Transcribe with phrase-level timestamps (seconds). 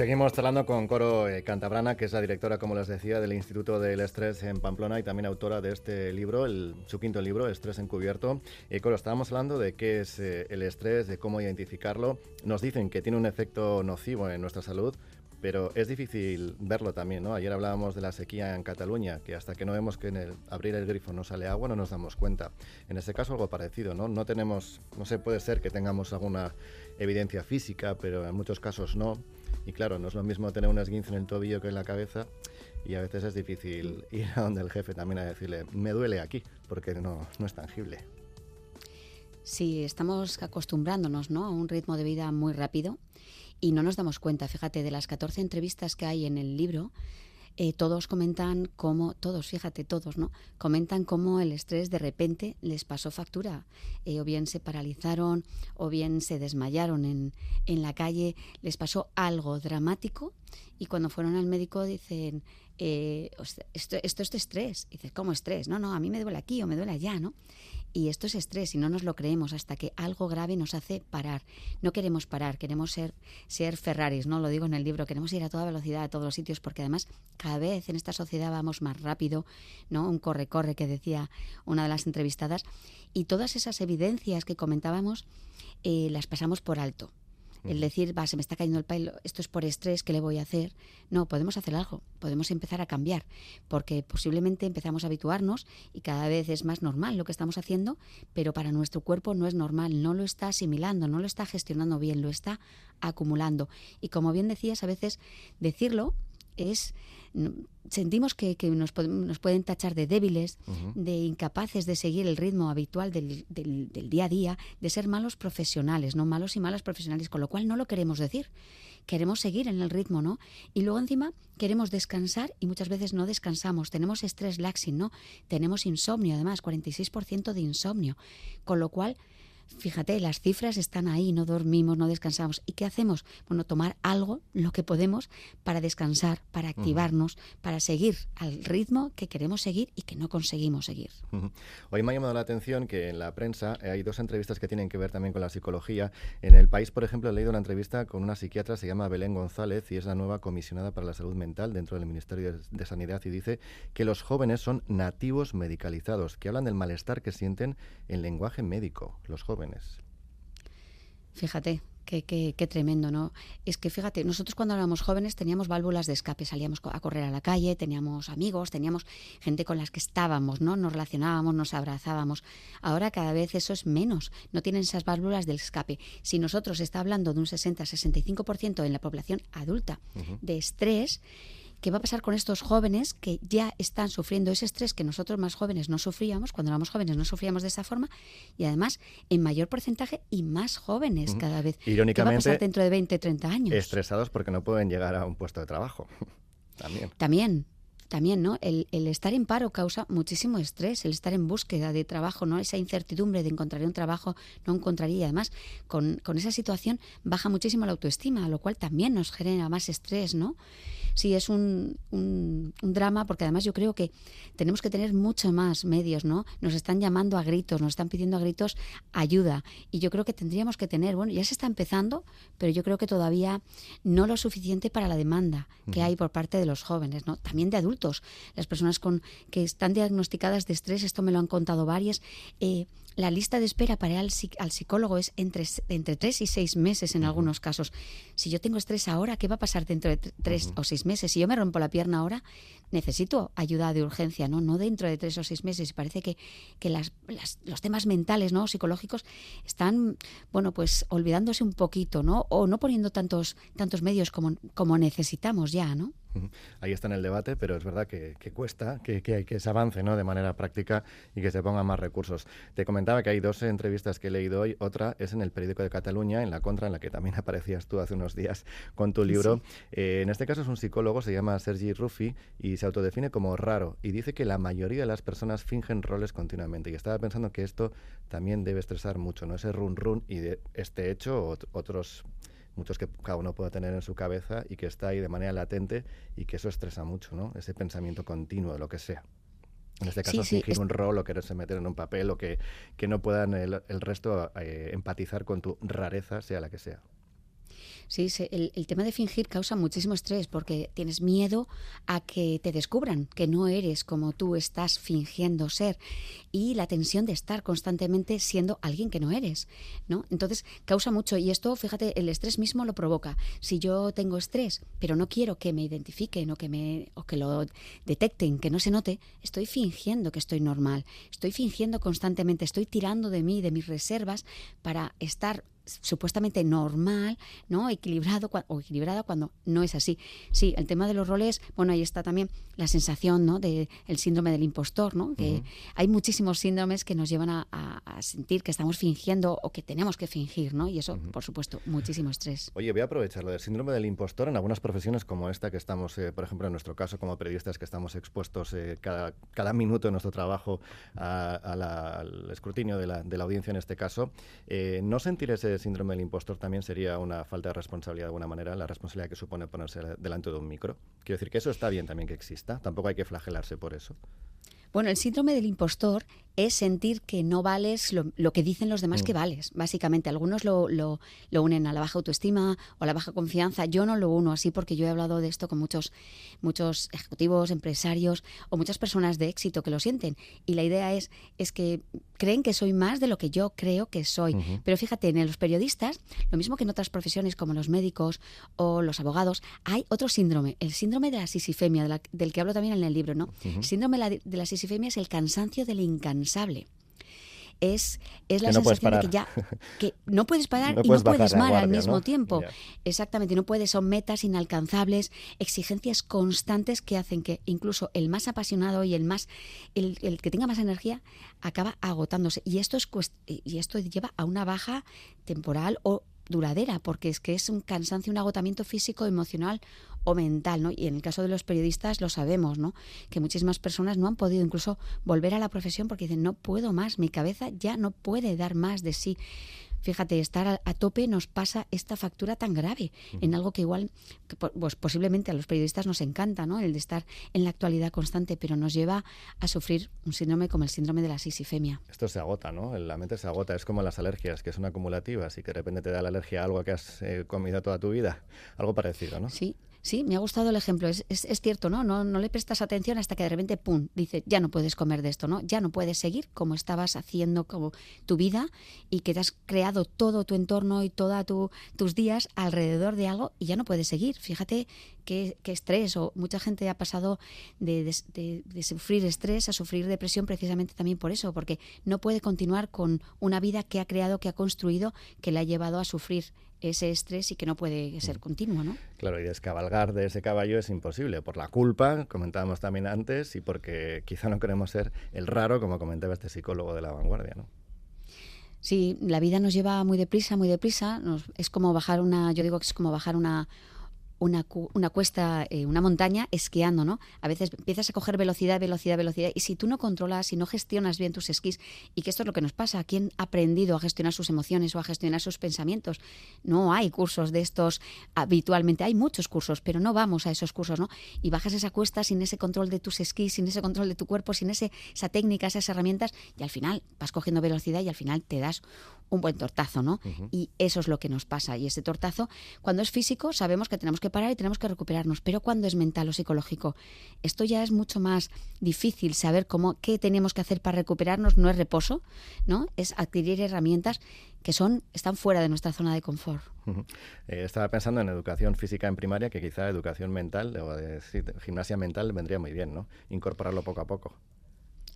[0.00, 3.78] Seguimos charlando con Coro eh, Cantabrana, que es la directora, como les decía, del Instituto
[3.78, 7.78] del Estrés en Pamplona y también autora de este libro, el, su quinto libro, Estrés
[7.78, 8.40] encubierto.
[8.70, 12.18] Eh, Coro, estábamos hablando de qué es eh, el estrés, de cómo identificarlo.
[12.44, 14.96] Nos dicen que tiene un efecto nocivo en nuestra salud,
[15.42, 17.34] pero es difícil verlo también, ¿no?
[17.34, 20.32] Ayer hablábamos de la sequía en Cataluña, que hasta que no vemos que en el
[20.48, 22.52] abrir el grifo no sale agua no nos damos cuenta.
[22.88, 24.08] En este caso algo parecido, ¿no?
[24.08, 26.54] No tenemos, no sé, puede ser que tengamos alguna
[26.98, 29.18] evidencia física, pero en muchos casos no.
[29.66, 31.84] Y claro, no es lo mismo tener un esguince en el tobillo que en la
[31.84, 32.26] cabeza
[32.84, 36.20] y a veces es difícil ir a donde el jefe también a decirle, me duele
[36.20, 37.98] aquí, porque no, no es tangible.
[39.42, 41.44] Sí, estamos acostumbrándonos ¿no?
[41.44, 42.98] a un ritmo de vida muy rápido
[43.60, 44.48] y no nos damos cuenta.
[44.48, 46.92] Fíjate, de las 14 entrevistas que hay en el libro,
[47.56, 50.30] eh, todos comentan cómo, todos, fíjate, todos, ¿no?
[50.58, 53.66] Comentan cómo el estrés de repente les pasó factura.
[54.04, 57.32] Eh, o bien se paralizaron, o bien se desmayaron en,
[57.66, 60.32] en la calle, les pasó algo dramático
[60.78, 62.42] y cuando fueron al médico dicen,
[62.78, 63.30] eh,
[63.74, 64.86] esto, esto es de estrés.
[64.88, 65.68] Y dices, ¿cómo estrés?
[65.68, 67.34] No, no, a mí me duele aquí o me duele allá, ¿no?
[67.92, 71.02] Y esto es estrés y no nos lo creemos hasta que algo grave nos hace
[71.10, 71.42] parar.
[71.82, 73.14] No queremos parar, queremos ser,
[73.48, 74.38] ser Ferraris, ¿no?
[74.38, 76.82] Lo digo en el libro, queremos ir a toda velocidad a todos los sitios porque
[76.82, 79.44] además cada vez en esta sociedad vamos más rápido,
[79.88, 80.08] ¿no?
[80.08, 81.30] Un corre-corre que decía
[81.64, 82.62] una de las entrevistadas.
[83.12, 85.26] Y todas esas evidencias que comentábamos
[85.82, 87.10] eh, las pasamos por alto.
[87.64, 90.20] El decir, va, se me está cayendo el pelo, esto es por estrés, ¿qué le
[90.20, 90.72] voy a hacer?
[91.10, 93.24] No, podemos hacer algo, podemos empezar a cambiar,
[93.68, 97.98] porque posiblemente empezamos a habituarnos y cada vez es más normal lo que estamos haciendo,
[98.32, 101.98] pero para nuestro cuerpo no es normal, no lo está asimilando, no lo está gestionando
[101.98, 102.60] bien, lo está
[103.00, 103.68] acumulando.
[104.00, 105.18] Y como bien decías, a veces
[105.58, 106.14] decirlo
[106.56, 106.94] es
[107.88, 110.58] sentimos que, nos, pueden tachar de débiles,
[110.94, 116.16] de incapaces de seguir el ritmo habitual del, día a día, de ser malos profesionales,
[116.16, 118.50] no malos y malas profesionales, con lo cual no lo queremos decir.
[119.06, 120.38] Queremos seguir en el ritmo, ¿no?
[120.74, 123.90] Y luego encima queremos descansar y muchas veces no descansamos.
[123.90, 125.10] Tenemos estrés laxing, ¿no?
[125.48, 128.16] Tenemos insomnio, además, 46% de insomnio.
[128.64, 129.16] Con lo cual
[129.78, 132.62] Fíjate, las cifras están ahí, no dormimos, no descansamos.
[132.66, 133.24] ¿Y qué hacemos?
[133.48, 135.30] Bueno, tomar algo, lo que podemos,
[135.64, 140.86] para descansar, para activarnos, para seguir al ritmo que queremos seguir y que no conseguimos
[140.86, 141.10] seguir.
[141.90, 144.88] Hoy me ha llamado la atención que en la prensa hay dos entrevistas que tienen
[144.88, 146.12] que ver también con la psicología.
[146.42, 149.34] En el país, por ejemplo, he leído una entrevista con una psiquiatra, se llama Belén
[149.34, 153.22] González y es la nueva comisionada para la salud mental dentro del Ministerio de Sanidad
[153.24, 153.60] y dice
[153.94, 157.76] que los jóvenes son nativos medicalizados, que hablan del malestar que sienten
[158.08, 159.59] en lenguaje médico, los jóvenes.
[161.34, 163.32] Fíjate, Qué, qué, tremendo, ¿no?
[163.64, 167.30] Es que fíjate, nosotros cuando éramos jóvenes teníamos válvulas de escape, salíamos a correr a
[167.30, 169.06] la calle, teníamos amigos, teníamos
[169.38, 170.76] gente con las que estábamos, ¿no?
[170.76, 172.42] Nos relacionábamos, nos abrazábamos.
[172.82, 176.00] Ahora cada vez eso es menos, no tienen esas válvulas del escape.
[176.22, 180.00] Si nosotros está hablando de un 60-65% en la población adulta
[180.42, 181.20] de estrés,
[181.80, 185.38] ¿Qué va a pasar con estos jóvenes que ya están sufriendo ese estrés que nosotros
[185.38, 186.52] más jóvenes no sufríamos?
[186.52, 188.10] Cuando éramos jóvenes no sufríamos de esa forma
[188.58, 191.78] y además en mayor porcentaje y más jóvenes cada vez.
[191.86, 193.74] Irónicamente, ¿Qué va a pasar dentro de 20, 30 años?
[193.74, 196.06] Estresados porque no pueden llegar a un puesto de trabajo.
[196.76, 197.10] También.
[197.18, 197.66] También,
[198.08, 198.58] también, ¿no?
[198.60, 202.58] El, estar en paro causa muchísimo estrés, el estar en búsqueda de trabajo, ¿no?
[202.58, 204.34] Esa incertidumbre de encontrar un trabajo,
[204.66, 205.18] no encontraría.
[205.18, 205.52] Y además,
[205.86, 210.34] con, con, esa situación baja muchísimo la autoestima, lo cual también nos genera más estrés,
[210.34, 210.56] ¿no?
[211.14, 214.10] Sí es un, un, drama porque además yo creo que
[214.56, 216.44] tenemos que tener mucho más medios, ¿no?
[216.60, 218.76] Nos están llamando a gritos, nos están pidiendo a gritos
[219.12, 222.24] ayuda y yo creo que tendríamos que tener, bueno, ya se está empezando,
[222.58, 223.60] pero yo creo que todavía
[224.04, 227.36] no lo suficiente para la demanda que hay por parte de los jóvenes, ¿no?
[227.36, 228.22] También de adultos,
[228.54, 232.22] las personas con que están diagnosticadas de estrés, esto me lo han contado varias,
[232.60, 236.46] eh, la lista de espera para ir al, al, psicólogo es entre, entre tres y
[236.46, 237.92] seis meses en algunos casos.
[238.34, 241.32] Si yo tengo estrés ahora, ¿qué va a pasar dentro de tres o seis meses?
[241.32, 242.42] Si yo me rompo la pierna ahora,
[242.90, 244.60] necesito ayuda de urgencia, ¿no?
[244.60, 245.90] No dentro de tres o seis meses.
[245.90, 246.36] Y parece que,
[246.78, 247.12] que las,
[247.64, 248.66] los temas mentales, ¿no?
[248.66, 249.24] Psicológicos
[249.66, 250.16] están,
[250.52, 252.46] bueno, pues olvidándose un poquito, ¿no?
[252.48, 256.12] O no poniendo tantos, tantos medios como, como necesitamos ya, ¿no?
[256.80, 260.02] Ahí está en el debate, pero es verdad que, cuesta que, que, que, se avance
[260.02, 260.16] ¿no?
[260.16, 261.04] de manera práctica
[261.34, 262.46] y que se pongan más recursos.
[262.74, 264.76] Te comentaba que hay dos entrevistas que he leído hoy.
[264.78, 267.86] Otra es en el periódico de Cataluña, en La Contra, en la que también aparecías
[267.86, 269.62] tú hace unos días con tu libro.
[269.92, 273.56] Eh, en este caso es un psicólogo, se llama Sergi Ruffi y se autodefine como
[273.56, 276.90] raro y dice que la mayoría de las personas fingen roles continuamente.
[276.90, 277.92] Y estaba pensando que esto
[278.28, 279.54] también debe estresar mucho, ¿no?
[279.54, 282.24] Ese run run y de este hecho o otros
[282.76, 285.52] muchos que cada uno pueda tener en su cabeza y que está ahí de manera
[285.52, 286.04] latente
[286.36, 287.52] y que eso estresa mucho, ¿no?
[287.56, 289.22] Ese pensamiento continuo de lo que sea.
[290.00, 292.58] En este caso, fingir un rol o quererse meter en un papel o que,
[292.96, 297.02] que no puedan el, resto eh, empatizar con tu rareza, sea la que sea.
[298.08, 301.68] Sí, el, tema de fingir causa muchísimo estrés porque tienes miedo
[302.06, 305.98] a que te descubran que no eres como tú estás fingiendo ser
[306.50, 309.68] y la tensión de estar constantemente siendo alguien que no eres,
[310.08, 310.24] ¿no?
[310.30, 313.36] Entonces causa mucho y esto, fíjate, el estrés mismo lo provoca.
[313.60, 317.36] Si yo tengo estrés, pero no quiero que me identifiquen o que me o que
[317.36, 317.66] lo
[318.06, 323.30] detecten, que no se note, estoy fingiendo que estoy normal, estoy fingiendo constantemente, estoy tirando
[323.30, 324.44] de mí, de mis reservas
[324.82, 325.64] para estar
[326.00, 327.38] supuestamente normal,
[327.68, 327.90] ¿no?
[327.90, 330.18] Equilibrado o equilibrada cuando no es así.
[330.52, 333.58] Sí, el tema de los roles, bueno, ahí está también la sensación, ¿no?
[333.58, 335.34] De el síndrome del impostor, ¿no?
[335.34, 335.62] Que
[335.94, 337.66] hay muchísimos síndromes que nos llevan a,
[338.20, 340.88] sentir que estamos fingiendo o que tenemos que fingir, ¿no?
[340.88, 342.70] Y eso, por supuesto, muchísimo estrés.
[342.74, 345.76] Oye, voy a aprovechar lo del síndrome del impostor en algunas profesiones como esta que
[345.76, 349.72] estamos, eh, por ejemplo, en nuestro caso como periodistas que estamos expuestos eh, cada, cada
[349.72, 350.80] minuto de nuestro trabajo
[351.14, 354.30] al escrutinio de la, de la, audiencia en este caso.
[354.66, 358.46] Eh, ¿No sentir ese síndrome del impostor también sería una falta de responsabilidad de alguna
[358.46, 360.96] manera, la responsabilidad que supone ponerse delante de un micro.
[361.24, 364.16] Quiero decir que eso está bien también que exista, tampoco hay que flagelarse por eso.
[364.92, 366.24] Bueno, el síndrome del impostor
[366.66, 369.36] es sentir que no vales lo, que dicen los demás que mm.
[369.36, 369.70] vales.
[369.74, 371.18] Básicamente, algunos lo, lo,
[371.52, 373.84] unen a la baja autoestima o a la baja confianza.
[373.86, 376.12] Yo no lo uno así porque yo he hablado de esto con muchos,
[376.60, 380.36] muchos ejecutivos, empresarios o muchas personas de éxito que lo sienten.
[380.66, 382.00] Y la idea es, es que
[382.36, 384.56] creen que soy más de lo que yo creo que soy.
[384.84, 386.20] Pero fíjate, en los periodistas,
[386.50, 388.40] lo mismo que en otras profesiones como los médicos
[388.76, 392.94] o los abogados, hay otro síndrome, el síndrome de la sisifemia, del que hablo también
[392.94, 393.34] en el libro.
[393.34, 393.48] ¿no?
[393.62, 396.49] El síndrome de la sisifemia es el cansancio del incansable
[397.80, 399.48] es, es la sensación de que ya
[399.98, 402.62] que no puedes parar y no puedes más al mismo tiempo.
[403.04, 409.04] Exactamente, no puedes, son metas inalcanzables, exigencias constantes que hacen que incluso el más apasionado
[409.04, 409.48] y el más
[409.94, 411.22] el, el que tenga más energía
[411.60, 412.62] acaba agotándose.
[412.64, 413.08] Y esto es
[413.46, 415.04] y esto lleva a una baja
[415.44, 419.80] temporal o duradera, porque es que es un cansancio, un agotamiento físico, emocional
[420.24, 420.90] o mental, ¿no?
[420.90, 422.94] Y en el caso de los periodistas lo sabemos, ¿no?
[423.30, 426.92] Que muchísimas personas no han podido incluso volver a la profesión porque dicen, no puedo
[426.92, 429.38] más, mi cabeza ya no puede dar más de sí.
[430.02, 434.10] Fíjate, estar a, tope nos pasa esta factura tan grave en algo que igual,
[434.78, 436.80] pues posiblemente a los periodistas nos encanta, ¿no?
[436.80, 439.24] El de estar en la actualidad constante, pero nos lleva
[439.58, 442.00] a sufrir un síndrome como el síndrome de la sisifemia.
[442.10, 442.96] Esto se agota, ¿no?
[442.98, 446.02] La mente se agota, es como las alergias, que son acumulativas y que de repente
[446.02, 448.42] te da la alergia a algo que has eh, comido toda tu vida.
[448.76, 449.48] Algo parecido, ¿no?
[449.48, 451.08] Sí, Sí, me ha gustado el ejemplo.
[451.08, 452.04] Es, es, cierto, ¿no?
[452.04, 452.24] ¿no?
[452.24, 455.28] No le prestas atención hasta que de repente, ¡pum!, dice, ya no puedes comer de
[455.28, 455.60] esto, ¿no?
[455.60, 457.92] Ya no puedes seguir como estabas haciendo como
[458.24, 458.68] tu vida
[459.10, 463.28] y que te has creado todo tu entorno y todos tu, tus días alrededor de
[463.28, 464.36] algo y ya no puedes seguir.
[464.36, 464.88] Fíjate
[465.24, 466.16] qué, estrés.
[466.16, 467.38] O mucha gente ha pasado
[467.78, 472.88] de, de, sufrir estrés a sufrir depresión precisamente también por eso, porque no puede continuar
[472.88, 476.46] con una vida que ha creado, que ha construido, que le ha llevado a sufrir
[476.80, 478.40] ese estrés y que no puede ser mm.
[478.40, 478.96] continuo, ¿no?
[479.16, 483.60] Claro, y descabalgar de ese caballo es imposible, por la culpa, comentábamos también antes, y
[483.60, 487.66] porque quizá no queremos ser el raro, como comentaba este psicólogo de la vanguardia, ¿no?
[488.80, 491.20] Sí, la vida nos lleva muy deprisa, muy deprisa.
[491.58, 493.68] es como bajar una, yo digo que es como bajar una,
[494.40, 497.20] una, una cuesta, eh, una montaña esquiando, ¿no?
[497.42, 500.66] A veces empiezas a coger velocidad, velocidad, velocidad, y si tú no controlas, si no
[500.66, 501.78] gestionas bien tus esquís,
[502.14, 504.96] y que esto es lo que nos pasa, ¿quién ha aprendido a gestionar sus emociones
[504.96, 506.20] o a gestionar sus pensamientos?
[506.64, 508.00] No hay cursos de estos
[508.34, 511.08] habitualmente, hay muchos cursos, pero no vamos a esos cursos, ¿no?
[511.42, 514.24] Y bajas esa cuesta sin ese control de tus esquís, sin ese control de tu
[514.24, 518.14] cuerpo, sin ese, esa técnica, esas herramientas, y al final vas cogiendo velocidad y al
[518.14, 518.80] final te das
[519.30, 520.20] un buen tortazo, ¿no?
[520.50, 521.76] Y eso es lo que nos pasa.
[521.76, 522.48] Y ese tortazo,
[522.82, 525.94] cuando es físico, sabemos que tenemos que parar y tenemos que recuperarnos, pero cuando es
[525.94, 526.96] mental o psicológico,
[527.42, 531.70] esto ya es mucho más difícil saber cómo qué tenemos que hacer para recuperarnos, no
[531.70, 532.22] es reposo,
[532.66, 532.86] ¿no?
[532.96, 534.20] Es adquirir herramientas
[534.62, 536.62] que son están fuera de nuestra zona de confort.
[537.46, 541.20] Eh, estaba pensando en educación física en primaria, que quizá educación mental o de,
[541.60, 543.06] gimnasia mental vendría muy bien, ¿no?
[543.28, 544.34] Incorporarlo poco a poco.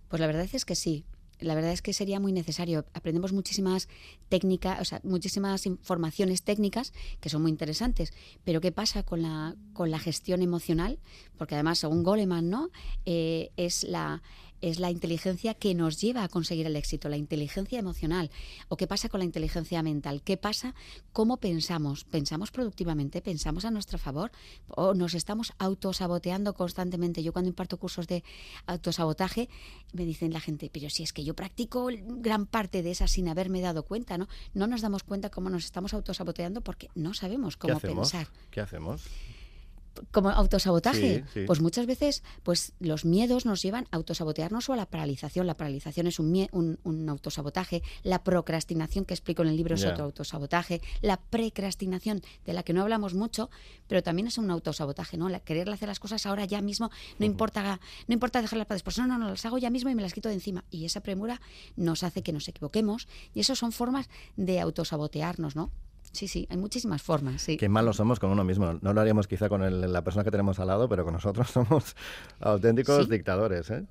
[0.07, 1.03] Pues la verdad es que sí
[1.39, 2.85] la verdad es que sería muy necesario.
[2.93, 3.87] Aprendemos muchísimas
[4.29, 8.13] técnicas, o sea, muchísimas informaciones técnicas que son muy interesantes.
[8.43, 10.99] Pero ¿qué pasa con la, con la gestión emocional?
[11.37, 12.69] Porque además, según Goleman, ¿no?
[13.05, 14.21] Eh, es la
[14.61, 18.31] es la inteligencia que nos lleva a conseguir el éxito, la inteligencia emocional.
[18.67, 20.21] ¿O qué pasa con la inteligencia mental?
[20.23, 20.75] ¿Qué pasa?
[21.13, 22.03] ¿Cómo pensamos?
[22.03, 23.21] ¿Pensamos productivamente?
[23.21, 24.31] ¿Pensamos a nuestro favor?
[24.67, 27.23] ¿O nos estamos autosaboteando constantemente?
[27.23, 28.23] Yo cuando imparto cursos de
[28.65, 29.49] autosabotaje,
[29.93, 33.27] me dicen la gente, pero si es que yo practico gran parte de esas sin
[33.27, 34.27] haberme dado cuenta, ¿no?
[34.53, 38.27] No nos damos cuenta cómo nos estamos autosaboteando porque no sabemos cómo pensar.
[38.51, 39.03] ¿Qué hacemos?
[40.11, 41.23] Como autosabotaje.
[41.45, 45.47] Pues muchas veces pues los miedos nos llevan a autosabotearnos o a la paralización.
[45.47, 46.47] La paralización es un,
[46.83, 47.81] un, autosabotaje.
[48.03, 50.81] La procrastinación que explico en el libro es otro autosabotaje.
[51.01, 53.49] La precrastinación, de la que no hablamos mucho,
[53.87, 55.29] pero también es un autosabotaje, ¿no?
[55.29, 58.97] La, querer hacer las cosas ahora ya mismo, no importa no importa dejarlas para después.
[58.97, 60.63] No, no, no, las hago ya mismo y me las quito de encima.
[60.69, 61.41] Y esa premura
[61.75, 63.07] nos hace que nos equivoquemos.
[63.33, 65.71] Y eso son formas de autosabotearnos, ¿no?
[66.15, 67.41] Sí, sí, hay muchísimas formas.
[67.41, 67.57] Sí.
[67.57, 68.79] Qué malos somos con uno mismo.
[68.81, 71.95] No lo haríamos quizá con la persona que tenemos al lado, pero con nosotros somos
[72.39, 73.69] auténticos dictadores.
[73.69, 73.85] ¿eh?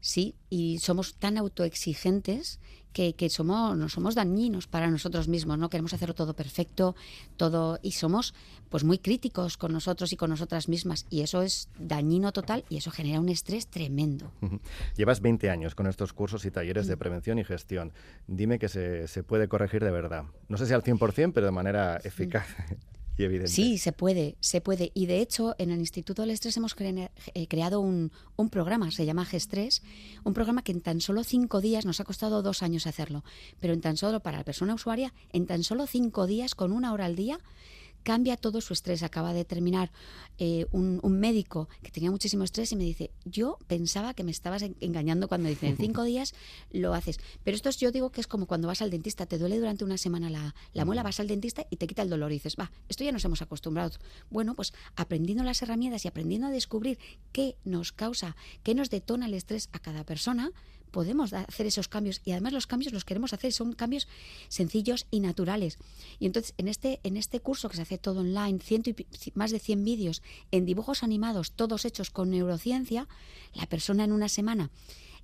[0.00, 2.60] Sí, y somos tan autoexigentes
[2.92, 5.68] que, que, somos, no somos dañinos para nosotros mismos, ¿no?
[5.68, 6.96] Queremos hacerlo todo perfecto,
[7.36, 8.32] todo, y somos
[8.70, 11.06] pues muy críticos con nosotros y con nosotras mismas.
[11.10, 14.32] Y eso es dañino total y eso genera un estrés tremendo.
[14.96, 16.98] Llevas 20 años con estos cursos y talleres de mm.
[16.98, 17.92] prevención y gestión.
[18.26, 20.24] Dime que se, se puede corregir de verdad.
[20.48, 22.46] No sé si al 100%, pero de manera eficaz.
[23.46, 24.92] Sí, se puede, se puede.
[24.94, 28.10] Y de hecho, en el Instituto del Estrés hemos eh, creado un,
[28.50, 29.82] programa, se llama G-Stress,
[30.24, 33.24] un programa que en tan solo cinco días, nos ha costado dos años hacerlo,
[33.58, 36.92] pero en tan solo para la persona usuaria, en tan solo cinco días, con una
[36.92, 37.38] hora al día,
[38.06, 39.02] cambia todo su estrés.
[39.02, 39.90] Acaba de terminar
[40.38, 44.62] eh, un, médico que tenía muchísimo estrés y me dice, yo pensaba que me estabas
[44.62, 46.32] engañando cuando dice, en cinco días
[46.70, 47.18] lo haces.
[47.42, 49.82] Pero esto es, yo digo que es como cuando vas al dentista, te duele durante
[49.82, 52.54] una semana la, la muela, vas al dentista y te quita el dolor y dices,
[52.56, 53.90] va, esto ya nos hemos acostumbrado.
[54.30, 57.00] Bueno, pues aprendiendo las herramientas y aprendiendo a descubrir
[57.32, 60.52] qué nos causa, qué nos detona el estrés a cada persona,
[60.90, 62.20] podemos hacer esos cambios.
[62.24, 64.08] Y además los cambios los queremos hacer, son cambios
[64.48, 65.78] sencillos y naturales.
[66.18, 69.50] Y entonces en este, en este curso que se hace todo online, ciento y, más
[69.50, 73.08] de 100 vídeos en dibujos animados, todos hechos con neurociencia,
[73.54, 74.70] la persona en una semana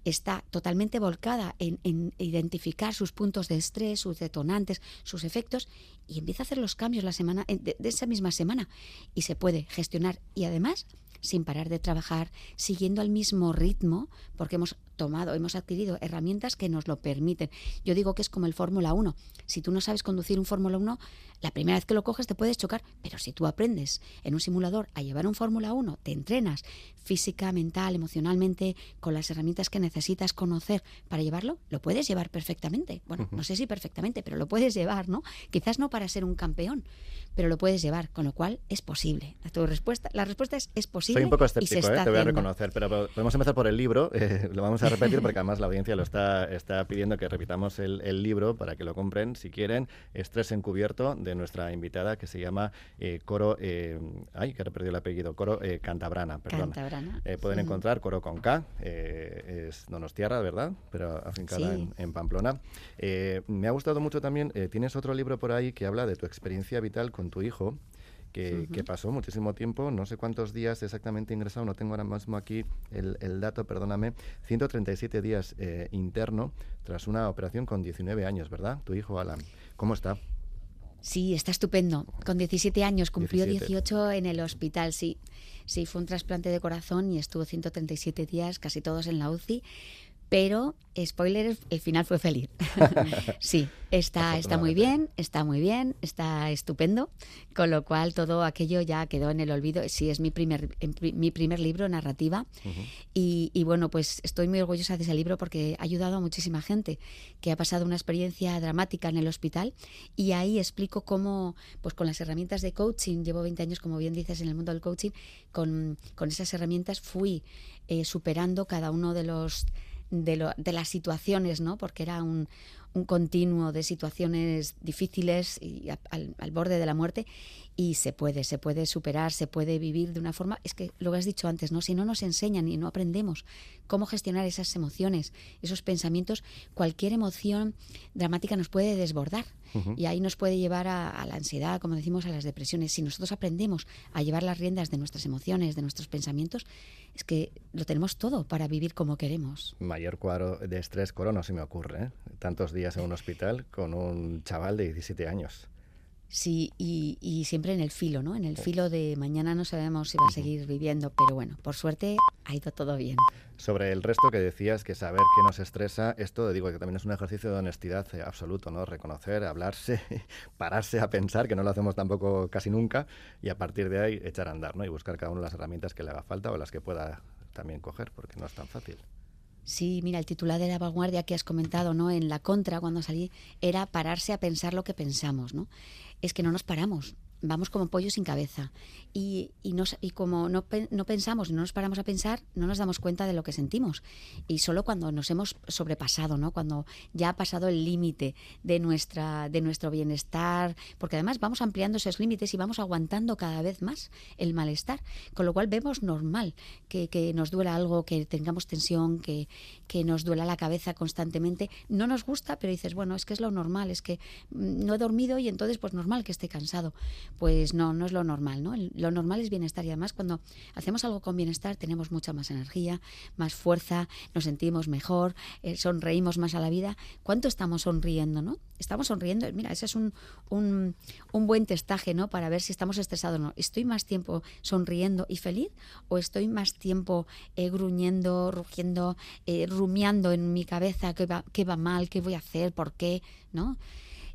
[0.05, 5.69] está totalmente volcada en, identificar sus puntos de estrés, sus detonantes, sus efectos
[6.09, 8.69] y empieza a hacer los cambios la semana de esa misma semana.
[9.15, 10.21] Y se puede gestionar.
[10.35, 10.87] Y además
[11.23, 16.69] sin parar de trabajar, siguiendo al mismo ritmo, porque hemos tomado, hemos adquirido herramientas que
[16.69, 17.51] nos lo permiten.
[17.85, 19.17] Yo digo que es como el Fórmula 1.
[19.47, 20.97] Si tú no sabes conducir un Fórmula 1,
[21.41, 24.41] la primera vez que lo coges te puedes chocar, pero si tú aprendes en un
[24.41, 26.63] simulador a llevar un Fórmula 1, te entrenas
[27.03, 33.03] física, mental, emocionalmente, con las herramientas que necesitas conocer para llevarlo, lo puedes llevar perfectamente.
[33.07, 35.25] Bueno, no sé si perfectamente, pero lo puedes llevar, ¿no?
[35.51, 36.85] Quizás no para ser un campeón,
[37.35, 39.37] pero lo puedes llevar, con lo cual es posible.
[39.51, 41.21] Tu respuesta, la respuesta es, es posible.
[41.21, 42.05] Soy un poco escéptico, ¿eh?
[42.05, 45.21] te voy a reconocer, pero podemos empezar por el libro, eh, lo vamos a repetir
[45.23, 48.85] porque además la audiencia lo está, está pidiendo que repitamos el, el libro para que
[48.85, 49.89] lo compren si quieren.
[50.15, 53.99] Estrés encubierto de nuestra invitada que se llama eh, Coro, eh,
[54.35, 56.73] ay, que he perdido el apellido, Coro Cantabrana, perdón.
[57.41, 60.73] pueden encontrar Coro con K, es Donostiarra, ¿verdad?
[60.91, 62.61] Pero afincada en, en, Pamplona.
[63.47, 66.81] me ha gustado mucho también, tienes otro libro por ahí que habla de tu experiencia
[66.81, 67.79] vital con tu hijo
[68.33, 72.65] que, pasó muchísimo tiempo, no sé cuántos días exactamente ingresado, no tengo ahora mismo aquí
[72.91, 74.15] el, el dato, perdóname,
[74.47, 76.53] 137 días eh, interno
[76.85, 78.79] tras una operación con 19 años, ¿verdad?
[78.85, 79.39] Tu hijo Alan,
[79.77, 80.17] ¿cómo está?
[81.03, 82.07] Sí, está estupendo.
[82.25, 85.19] Con 17 años, cumplió 18 en el hospital, sí.
[85.67, 89.63] Sí, fue un trasplante de corazón y estuvo 137 días, casi todos en la UCI.
[90.33, 90.75] Pero,
[91.05, 92.49] spoiler, el final fue feliz.
[93.39, 97.11] sí, está, está muy bien, está muy bien, está estupendo,
[97.55, 99.87] con lo cual todo aquello ya quedó en el olvido.
[99.91, 102.47] Sí, es mi primer, mi primer libro, narrativa,
[103.13, 106.63] y, y, bueno, pues estoy muy orgullosa de ese libro porque ha ayudado a muchísima
[106.63, 106.99] gente
[107.43, 109.75] que ha pasado una experiencia dramática en el hospital
[110.17, 114.15] y ahí explico cómo, pues con las herramientas de coaching, llevo 20 años, como bien
[114.15, 115.11] dices, en el mundo del coaching,
[115.51, 117.43] con, con esas herramientas fui
[117.89, 119.67] eh, superando cada uno de los
[120.13, 121.77] de, lo, de las situaciones, ¿no?
[121.77, 122.49] Porque era un,
[122.95, 127.27] un continuo de situaciones difíciles y al, al, borde de la muerte
[127.75, 131.13] y se puede, se puede superar, se puede vivir de una forma, es que lo
[131.13, 131.81] que has dicho antes, ¿no?
[131.81, 133.45] Si no nos enseñan y no aprendemos
[133.87, 135.33] cómo gestionar esas emociones,
[135.63, 136.45] esos pensamientos,
[136.75, 137.75] cualquier emoción
[138.15, 139.45] dramática nos puede desbordar
[139.97, 142.93] y ahí nos puede llevar a, la ansiedad, como decimos, a las depresiones.
[142.93, 146.67] Si nosotros aprendemos a llevar las riendas de nuestras emociones, de nuestros pensamientos,
[147.15, 149.75] es que lo tenemos todo para vivir como queremos.
[149.79, 152.11] Mayor cuadro de estrés corona, se me ocurre, ¿eh?
[152.43, 155.69] Tantos días en un hospital con un chaval de 17 años.
[156.29, 158.35] Sí, y, y, siempre en el filo, ¿no?
[158.35, 161.75] En el filo de mañana no sabemos si va a seguir viviendo, pero bueno, por
[161.75, 163.17] suerte ha ido todo bien.
[163.59, 167.05] Sobre el resto que decías, que saber qué nos estresa, esto digo que también es
[167.05, 168.87] un ejercicio de honestidad eh, absoluto, ¿no?
[168.87, 170.01] Reconocer, hablarse,
[170.57, 173.07] pararse a pensar, que no lo hacemos tampoco casi nunca,
[173.43, 174.87] y a partir de ahí echar a andar, ¿no?
[174.87, 177.23] Y buscar cada de las herramientas que le haga falta o las que pueda
[177.53, 178.97] también coger, porque no es tan fácil.
[179.65, 182.11] Sí, mira, el titular de la vanguardia que has comentado, ¿no?
[182.11, 185.69] En la contra, cuando salí, era pararse a pensar lo que pensamos, ¿no?
[186.21, 187.15] Es que no nos paramos.
[187.43, 188.73] Vamos como pollo sin cabeza.
[189.13, 192.99] Y, y, y como no, no pensamos, no nos paramos a pensar, no nos damos
[192.99, 194.03] cuenta de lo que sentimos.
[194.49, 196.53] Y solo cuando nos hemos sobrepasado, ¿no?
[196.53, 201.99] cuando ya ha pasado el límite de, nuestra, de nuestro bienestar, porque además vamos ampliando
[201.99, 205.03] esos límites y vamos aguantando cada vez más el malestar,
[205.35, 206.55] con lo cual vemos normal
[206.89, 209.49] que, que nos duela algo, que tengamos tensión, que,
[209.87, 211.71] que nos duela la cabeza constantemente.
[211.89, 214.19] No nos gusta, pero dices, bueno, es que es lo normal, es que
[214.51, 216.95] mm, no he dormido y entonces pues normal que esté cansado.
[217.39, 218.75] Pues no, no es lo normal, ¿no?
[218.95, 220.41] Lo normal es bienestar y además cuando
[220.75, 223.01] hacemos algo con bienestar tenemos mucha más energía,
[223.37, 226.97] más fuerza, nos sentimos mejor, eh, sonreímos más a la vida.
[227.23, 228.59] ¿Cuánto estamos sonriendo, no?
[228.79, 230.13] Estamos sonriendo, mira, ese es un,
[230.49, 230.95] un,
[231.33, 232.29] un buen testaje, ¿no?
[232.29, 233.53] Para ver si estamos estresados o no.
[233.57, 235.71] ¿Estoy más tiempo sonriendo y feliz
[236.09, 241.65] o estoy más tiempo eh, gruñendo, rugiendo, eh, rumiando en mi cabeza qué va, qué
[241.65, 243.23] va mal, qué voy a hacer, por qué,
[243.53, 243.77] ¿no?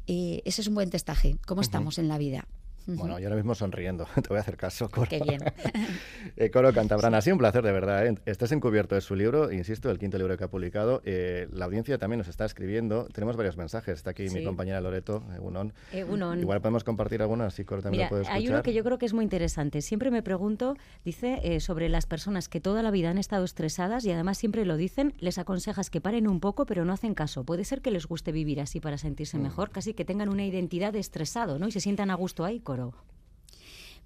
[0.07, 2.47] ese es un buen testaje, cómo estamos en la vida.
[2.87, 5.07] Bueno, yo ahora mismo sonriendo, te voy a hacer caso, Coro.
[5.09, 5.41] Qué bien.
[6.37, 8.07] eh, Coro Cantabrana, ha sido un placer, de verdad.
[8.07, 8.17] ¿eh?
[8.25, 11.01] Estás encubierto de su libro, insisto, el quinto libro que ha publicado.
[11.03, 13.07] Eh, la audiencia también nos está escribiendo.
[13.13, 13.95] Tenemos varios mensajes.
[13.95, 14.35] Está aquí sí.
[14.35, 15.73] mi compañera Loreto, Unón.
[15.91, 16.39] Eh, Unón.
[16.39, 18.37] Igual podemos compartir algunas, si Coro también Mira, lo puede escuchar.
[18.37, 19.81] Hay uno que yo creo que es muy interesante.
[19.81, 24.11] Siempre me pregunto, dice, sobre las personas que toda la vida han estado estresadas y
[24.11, 27.43] además siempre lo dicen, les aconsejas que paren un poco, pero no hacen caso.
[27.43, 29.41] Puede ser que les guste vivir así para sentirse mm.
[29.41, 31.67] mejor, casi que tengan una identidad de estresado, ¿no?
[31.67, 32.76] Y se sientan a gusto ahí, Coro.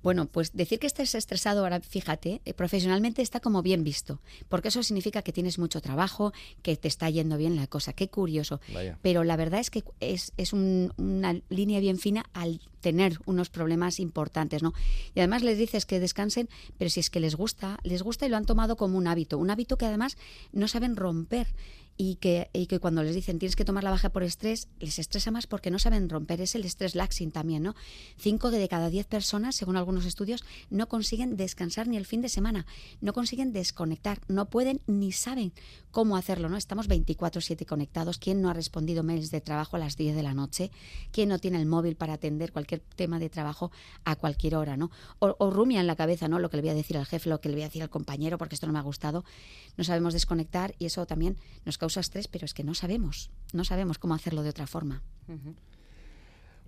[0.04, 4.70] Bueno, pues decir que estés estresado ahora, fíjate, eh, profesionalmente está como bien visto, porque
[4.70, 7.94] eso significa que tienes mucho trabajo, que te está yendo bien la cosa.
[7.94, 8.60] Qué curioso.
[8.74, 8.98] Vaya.
[9.02, 13.50] Pero la verdad es que es, es un, una línea bien fina al tener unos
[13.50, 14.74] problemas importantes, ¿no?
[15.14, 16.50] Y además les dices que descansen,
[16.80, 19.38] pero si es que les gusta, les gusta y lo han tomado como un hábito,
[19.38, 20.18] un hábito que además
[20.52, 21.48] no saben romper
[22.04, 24.98] y que, y que cuando les dicen tienes que tomar la baja por estrés, les
[24.98, 26.42] estresa más porque no saben romper.
[26.42, 27.76] Es el estrés laxing también, ¿no?
[28.18, 32.30] Cinco de cada diez personas, según algunos estudios, no consiguen descansar ni el fin de
[32.30, 32.66] semana,
[33.02, 35.54] no consiguen desconectar, no pueden ni saben
[35.92, 36.58] cómo hacerlo, ¿no?
[36.58, 38.18] Estamos 24-7 conectados.
[38.18, 40.72] ¿Quién no ha respondido mails de trabajo a las 10 de la noche?
[41.12, 43.70] ¿Quién no tiene el móvil para atender cualquier tema de trabajo
[44.06, 44.90] a cualquier hora, ¿no?
[45.20, 46.40] O, o rumia en la cabeza, ¿no?
[46.40, 47.92] Lo que le voy a decir al jefe, lo que le voy a decir al
[47.92, 49.24] compañero, porque esto no me ha gustado.
[49.78, 53.66] No sabemos desconectar y eso también nos causa estrés, pero es que no sabemos, no
[53.66, 55.04] sabemos cómo hacerlo de otra forma.
[55.28, 55.56] Uh -huh.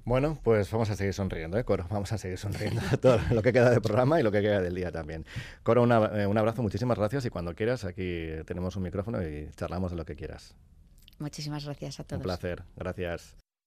[0.04, 1.88] Bueno, pues vamos a seguir sonriendo, ¿eh, Coro?
[1.90, 4.76] Vamos a seguir sonriendo todo lo que queda del programa y lo que queda del
[4.76, 5.26] día también.
[5.64, 9.50] Coro, una, eh, un abrazo, muchísimas gracias y cuando quieras aquí tenemos un micrófono y
[9.56, 10.56] charlamos de lo que quieras.
[11.20, 12.18] Muchísimas gracias a todos.
[12.18, 13.38] Un placer, gracias.